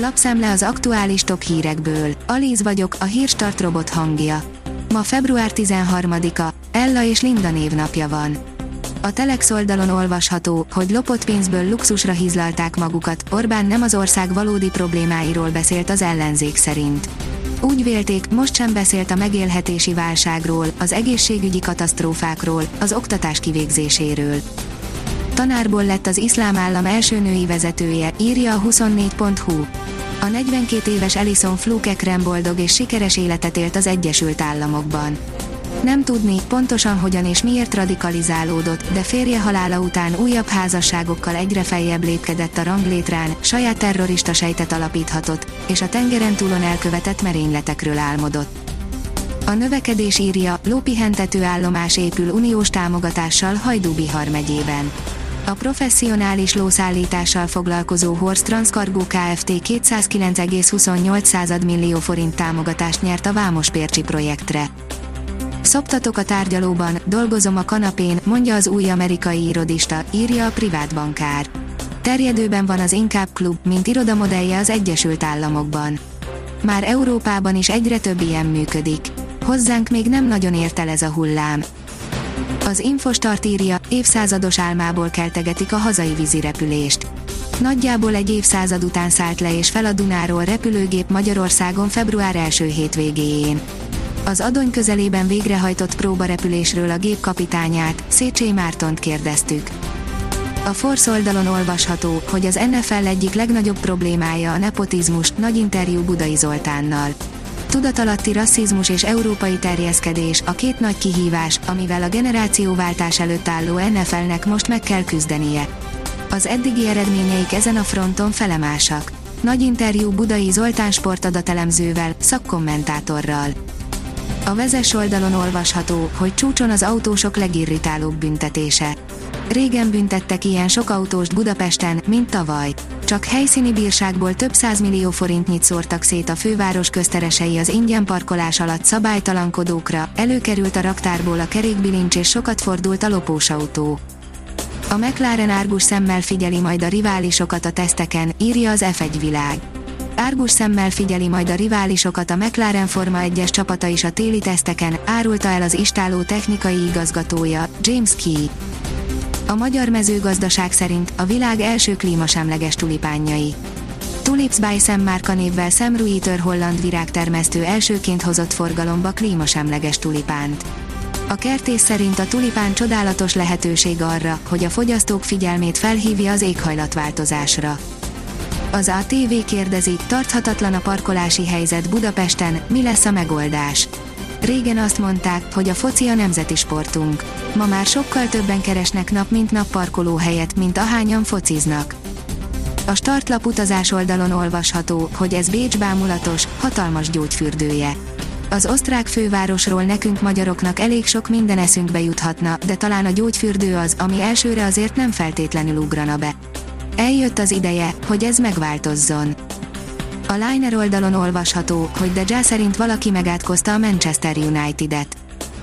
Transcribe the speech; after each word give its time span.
Lapszemle 0.00 0.50
az 0.50 0.62
aktuális 0.62 1.22
top 1.22 1.42
hírekből. 1.42 2.14
Alíz 2.26 2.62
vagyok, 2.62 2.96
a 3.00 3.04
hírstart 3.04 3.60
robot 3.60 3.88
hangja. 3.88 4.42
Ma 4.92 5.02
február 5.02 5.50
13-a, 5.54 6.48
Ella 6.72 7.02
és 7.02 7.20
Linda 7.20 7.50
névnapja 7.50 8.08
van. 8.08 8.36
A 9.00 9.12
Telex 9.12 9.50
oldalon 9.50 9.88
olvasható, 9.88 10.66
hogy 10.70 10.90
lopott 10.90 11.24
pénzből 11.24 11.68
luxusra 11.68 12.12
hizlalták 12.12 12.76
magukat, 12.76 13.22
Orbán 13.30 13.66
nem 13.66 13.82
az 13.82 13.94
ország 13.94 14.32
valódi 14.32 14.70
problémáiról 14.70 15.50
beszélt 15.50 15.90
az 15.90 16.02
ellenzék 16.02 16.56
szerint. 16.56 17.08
Úgy 17.60 17.82
vélték, 17.82 18.28
most 18.30 18.54
sem 18.54 18.72
beszélt 18.72 19.10
a 19.10 19.16
megélhetési 19.16 19.94
válságról, 19.94 20.66
az 20.78 20.92
egészségügyi 20.92 21.58
katasztrófákról, 21.58 22.62
az 22.80 22.92
oktatás 22.92 23.40
kivégzéséről. 23.40 24.40
Tanárból 25.38 25.84
lett 25.84 26.06
az 26.06 26.16
iszlám 26.16 26.56
állam 26.56 26.86
első 26.86 27.18
női 27.18 27.46
vezetője, 27.46 28.12
írja 28.16 28.54
a 28.54 28.62
24.hu. 28.68 29.64
A 30.20 30.26
42 30.26 30.92
éves 30.92 31.16
Alison 31.16 31.56
Fluke 31.56 32.18
boldog 32.24 32.58
és 32.58 32.74
sikeres 32.74 33.16
életet 33.16 33.56
élt 33.56 33.76
az 33.76 33.86
Egyesült 33.86 34.40
Államokban. 34.40 35.18
Nem 35.82 36.04
tudni, 36.04 36.36
pontosan 36.48 36.98
hogyan 36.98 37.24
és 37.24 37.42
miért 37.42 37.74
radikalizálódott, 37.74 38.92
de 38.92 39.00
férje 39.00 39.40
halála 39.40 39.80
után 39.80 40.14
újabb 40.14 40.46
házasságokkal 40.46 41.34
egyre 41.34 41.62
feljebb 41.62 42.04
lépkedett 42.04 42.58
a 42.58 42.62
ranglétrán, 42.62 43.34
saját 43.40 43.78
terrorista 43.78 44.32
sejtet 44.32 44.72
alapíthatott, 44.72 45.46
és 45.66 45.82
a 45.82 45.88
tengeren 45.88 46.34
túlon 46.34 46.62
elkövetett 46.62 47.22
merényletekről 47.22 47.98
álmodott. 47.98 48.56
A 49.46 49.52
növekedés 49.52 50.18
írja, 50.18 50.58
lópihentető 50.64 51.42
állomás 51.42 51.96
épül 51.96 52.30
uniós 52.30 52.70
támogatással 52.70 53.54
Hajdú-Bihar 53.54 54.28
megyében. 54.28 54.90
A 55.48 55.54
professzionális 55.54 56.54
lószállítással 56.54 57.46
foglalkozó 57.46 58.14
Horst 58.14 58.44
Transcargo 58.44 58.98
Kft. 58.98 59.48
209,28 59.48 61.64
millió 61.64 61.98
forint 61.98 62.34
támogatást 62.34 63.02
nyert 63.02 63.26
a 63.26 63.32
Vámospércsi 63.32 64.02
projektre. 64.02 64.66
Szoptatok 65.60 66.16
a 66.16 66.22
tárgyalóban, 66.22 66.98
dolgozom 67.04 67.56
a 67.56 67.64
kanapén, 67.64 68.18
mondja 68.24 68.54
az 68.54 68.68
új 68.68 68.90
amerikai 68.90 69.48
irodista, 69.48 70.04
írja 70.10 70.46
a 70.46 70.50
privát 70.50 70.94
bankár. 70.94 71.46
Terjedőben 72.02 72.66
van 72.66 72.78
az 72.78 72.92
Inkább 72.92 73.28
Klub, 73.32 73.56
mint 73.64 73.86
irodamodellje 73.86 74.58
az 74.58 74.70
Egyesült 74.70 75.22
Államokban. 75.22 75.98
Már 76.62 76.84
Európában 76.84 77.56
is 77.56 77.68
egyre 77.68 77.98
több 77.98 78.20
ilyen 78.20 78.46
működik. 78.46 79.06
Hozzánk 79.44 79.88
még 79.88 80.08
nem 80.08 80.26
nagyon 80.26 80.54
ért 80.54 80.78
el 80.78 80.88
ez 80.88 81.02
a 81.02 81.10
hullám. 81.10 81.62
Az 82.68 82.80
Infostart 82.80 83.44
írja, 83.44 83.80
évszázados 83.88 84.58
álmából 84.58 85.10
keltegetik 85.10 85.72
a 85.72 85.76
hazai 85.76 86.14
vízirepülést. 86.14 87.06
Nagyjából 87.60 88.14
egy 88.14 88.30
évszázad 88.30 88.84
után 88.84 89.10
szállt 89.10 89.40
le 89.40 89.58
és 89.58 89.70
fel 89.70 89.84
a 89.84 89.92
Dunáról 89.92 90.44
repülőgép 90.44 91.10
Magyarországon 91.10 91.88
február 91.88 92.36
első 92.36 92.64
hétvégéjén. 92.64 93.60
Az 94.24 94.40
Adony 94.40 94.70
közelében 94.70 95.26
végrehajtott 95.26 95.96
próbarepülésről 95.96 96.90
a 96.90 96.98
gép 96.98 97.20
kapitányát, 97.20 98.02
Széchenyi 98.08 98.52
Mártont 98.52 98.98
kérdeztük. 98.98 99.68
A 100.64 100.72
Force 100.72 101.10
oldalon 101.10 101.46
olvasható, 101.46 102.22
hogy 102.30 102.46
az 102.46 102.60
NFL 102.70 103.06
egyik 103.06 103.34
legnagyobb 103.34 103.78
problémája 103.78 104.52
a 104.52 104.58
nepotizmus, 104.58 105.32
nagy 105.32 105.56
interjú 105.56 106.02
Budai 106.02 106.36
Zoltánnal. 106.36 107.14
Tudatalatti 107.70 108.32
rasszizmus 108.32 108.88
és 108.88 109.04
európai 109.04 109.58
terjeszkedés, 109.58 110.42
a 110.46 110.52
két 110.52 110.80
nagy 110.80 110.98
kihívás, 110.98 111.60
amivel 111.66 112.02
a 112.02 112.08
generációváltás 112.08 113.20
előtt 113.20 113.48
álló 113.48 113.78
NFL-nek 113.78 114.46
most 114.46 114.68
meg 114.68 114.80
kell 114.80 115.04
küzdenie. 115.04 115.68
Az 116.30 116.46
eddigi 116.46 116.88
eredményeik 116.88 117.52
ezen 117.52 117.76
a 117.76 117.82
fronton 117.82 118.30
felemásak. 118.30 119.12
Nagy 119.40 119.60
interjú 119.60 120.10
Budai 120.10 120.50
Zoltán 120.50 120.90
sportadatelemzővel, 120.90 122.14
szakkommentátorral. 122.18 123.50
A 124.44 124.54
vezes 124.54 124.94
oldalon 124.94 125.34
olvasható, 125.34 126.10
hogy 126.16 126.34
csúcson 126.34 126.70
az 126.70 126.82
autósok 126.82 127.36
legirritálóbb 127.36 128.14
büntetése. 128.14 128.96
Régen 129.48 129.90
büntettek 129.90 130.44
ilyen 130.44 130.68
sok 130.68 130.90
autóst 130.90 131.34
Budapesten, 131.34 132.00
mint 132.06 132.30
tavaly. 132.30 132.74
Csak 133.08 133.24
helyszíni 133.24 133.72
bírságból 133.72 134.34
több 134.34 134.52
millió 134.80 135.10
forintnyit 135.10 135.62
szórtak 135.62 136.02
szét 136.02 136.28
a 136.28 136.36
főváros 136.36 136.90
közteresei 136.90 137.58
az 137.58 137.68
ingyen 137.68 138.04
parkolás 138.04 138.60
alatt 138.60 138.84
szabálytalankodókra, 138.84 140.08
előkerült 140.16 140.76
a 140.76 140.80
raktárból 140.80 141.40
a 141.40 141.48
kerékbilincs 141.48 142.16
és 142.16 142.28
sokat 142.28 142.60
fordult 142.60 143.02
a 143.02 143.08
lopós 143.08 143.50
autó. 143.50 143.98
A 144.90 144.96
McLaren 144.96 145.50
árgus 145.50 145.82
szemmel 145.82 146.20
figyeli 146.20 146.60
majd 146.60 146.82
a 146.82 146.88
riválisokat 146.88 147.64
a 147.64 147.70
teszteken, 147.70 148.32
írja 148.38 148.70
az 148.70 148.84
F1 148.84 149.16
világ 149.20 149.58
árgus 150.14 150.50
szemmel 150.50 150.90
figyeli 150.90 151.28
majd 151.28 151.50
a 151.50 151.54
riválisokat 151.54 152.30
a 152.30 152.36
McLaren 152.36 152.86
Forma 152.86 153.18
1-es 153.22 153.48
csapata 153.50 153.86
is 153.86 154.04
a 154.04 154.10
téli 154.10 154.38
teszteken, 154.38 154.98
árulta 155.04 155.48
el 155.48 155.62
az 155.62 155.74
istáló 155.74 156.22
technikai 156.22 156.86
igazgatója, 156.86 157.68
James 157.80 158.16
Key. 158.16 158.50
A 159.50 159.54
magyar 159.54 159.88
mezőgazdaság 159.88 160.72
szerint 160.72 161.12
a 161.16 161.24
világ 161.24 161.60
első 161.60 161.96
klímasemleges 161.96 162.74
tulipánjai. 162.74 163.54
Tulips 164.22 164.58
by 164.58 164.78
Sam 164.78 165.00
márka 165.00 165.34
névvel 165.34 165.70
Sam 165.70 165.96
Ruiter 165.96 166.38
holland 166.38 166.80
virágtermesztő 166.80 167.64
elsőként 167.64 168.22
hozott 168.22 168.52
forgalomba 168.52 169.10
klímasemleges 169.10 169.98
tulipánt. 169.98 170.64
A 171.28 171.34
kertész 171.34 171.82
szerint 171.82 172.18
a 172.18 172.26
tulipán 172.26 172.74
csodálatos 172.74 173.34
lehetőség 173.34 174.02
arra, 174.02 174.38
hogy 174.48 174.64
a 174.64 174.70
fogyasztók 174.70 175.24
figyelmét 175.24 175.78
felhívja 175.78 176.32
az 176.32 176.42
éghajlatváltozásra. 176.42 177.78
Az 178.70 178.88
ATV 178.88 179.44
kérdezi, 179.46 179.96
tarthatatlan 180.06 180.74
a 180.74 180.80
parkolási 180.80 181.46
helyzet 181.46 181.88
Budapesten, 181.88 182.60
mi 182.66 182.82
lesz 182.82 183.04
a 183.04 183.10
megoldás? 183.10 183.88
Régen 184.40 184.78
azt 184.78 184.98
mondták, 184.98 185.54
hogy 185.54 185.68
a 185.68 185.74
foci 185.74 186.08
a 186.08 186.14
nemzeti 186.14 186.54
sportunk. 186.54 187.24
Ma 187.54 187.66
már 187.66 187.86
sokkal 187.86 188.28
többen 188.28 188.60
keresnek 188.60 189.10
nap 189.10 189.30
mint 189.30 189.50
nap 189.50 189.70
parkolóhelyet, 189.70 190.56
mint 190.56 190.78
ahányan 190.78 191.24
fociznak. 191.24 191.94
A 192.86 192.94
startlap 192.94 193.46
utazás 193.46 193.92
oldalon 193.92 194.30
olvasható, 194.30 195.08
hogy 195.12 195.34
ez 195.34 195.48
Bécs 195.48 195.78
bámulatos, 195.78 196.44
hatalmas 196.58 197.10
gyógyfürdője. 197.10 197.96
Az 198.50 198.66
osztrák 198.66 199.06
fővárosról 199.06 199.82
nekünk 199.82 200.20
magyaroknak 200.20 200.78
elég 200.78 201.06
sok 201.06 201.28
minden 201.28 201.58
eszünkbe 201.58 202.00
juthatna, 202.00 202.58
de 202.66 202.74
talán 202.74 203.06
a 203.06 203.10
gyógyfürdő 203.10 203.76
az, 203.76 203.96
ami 203.98 204.20
elsőre 204.20 204.64
azért 204.64 204.96
nem 204.96 205.10
feltétlenül 205.10 205.76
ugrana 205.76 206.16
be. 206.16 206.34
Eljött 206.96 207.38
az 207.38 207.50
ideje, 207.50 207.94
hogy 208.06 208.24
ez 208.24 208.38
megváltozzon. 208.38 209.34
A 210.30 210.32
Liner 210.32 210.74
oldalon 210.74 211.14
olvasható, 211.14 211.90
hogy 211.98 212.12
Deja 212.12 212.42
szerint 212.42 212.76
valaki 212.76 213.10
megátkozta 213.10 213.72
a 213.72 213.78
Manchester 213.78 214.36
United-et. 214.36 215.16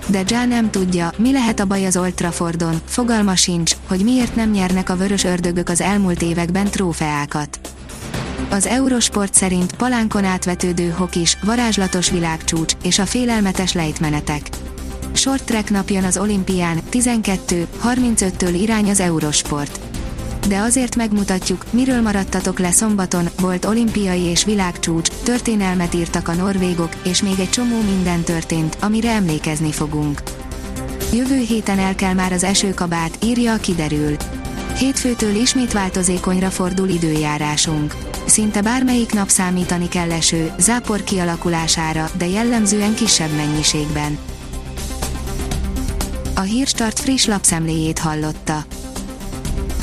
Deja 0.07 0.45
nem 0.45 0.71
tudja, 0.71 1.11
mi 1.17 1.31
lehet 1.31 1.59
a 1.59 1.65
baj 1.65 1.85
az 1.85 1.97
Old 1.97 2.13
Traffordon, 2.13 2.81
fogalma 2.85 3.35
sincs, 3.35 3.75
hogy 3.87 4.03
miért 4.03 4.35
nem 4.35 4.49
nyernek 4.51 4.89
a 4.89 4.95
vörös 4.95 5.23
ördögök 5.23 5.69
az 5.69 5.81
elmúlt 5.81 6.21
években 6.21 6.65
trófeákat. 6.65 7.59
Az 8.49 8.65
Eurosport 8.65 9.33
szerint 9.33 9.75
palánkon 9.75 10.23
átvetődő 10.23 10.89
hokis, 10.89 11.37
varázslatos 11.43 12.09
világcsúcs 12.09 12.73
és 12.83 12.99
a 12.99 13.05
félelmetes 13.05 13.73
lejtmenetek. 13.73 14.49
Short 15.13 15.43
track 15.43 15.69
napján 15.69 16.03
az 16.03 16.17
olimpián, 16.17 16.79
12.35-től 16.91 18.57
irány 18.61 18.89
az 18.89 18.99
Eurosport 18.99 19.84
de 20.47 20.57
azért 20.57 20.95
megmutatjuk, 20.95 21.65
miről 21.69 22.01
maradtatok 22.01 22.59
le 22.59 22.71
szombaton, 22.71 23.29
volt 23.39 23.65
olimpiai 23.65 24.21
és 24.21 24.43
világcsúcs, 24.43 25.09
történelmet 25.23 25.93
írtak 25.93 26.27
a 26.27 26.33
norvégok, 26.33 26.89
és 27.03 27.21
még 27.21 27.39
egy 27.39 27.49
csomó 27.49 27.81
minden 27.81 28.21
történt, 28.21 28.77
amire 28.81 29.11
emlékezni 29.11 29.71
fogunk. 29.71 30.21
Jövő 31.13 31.37
héten 31.37 31.79
el 31.79 31.95
kell 31.95 32.13
már 32.13 32.31
az 32.31 32.43
esőkabát, 32.43 33.17
írja 33.23 33.53
a 33.53 33.57
kiderül. 33.57 34.15
Hétfőtől 34.77 35.35
ismét 35.35 35.71
változékonyra 35.71 36.49
fordul 36.49 36.87
időjárásunk. 36.87 37.95
Szinte 38.25 38.61
bármelyik 38.61 39.13
nap 39.13 39.29
számítani 39.29 39.87
kell 39.87 40.11
eső, 40.11 40.53
zápor 40.59 41.03
kialakulására, 41.03 42.09
de 42.17 42.27
jellemzően 42.27 42.93
kisebb 42.95 43.35
mennyiségben. 43.35 44.17
A 46.35 46.41
Hírstart 46.41 46.99
friss 46.99 47.25
lapszemléjét 47.25 47.99
hallotta. 47.99 48.65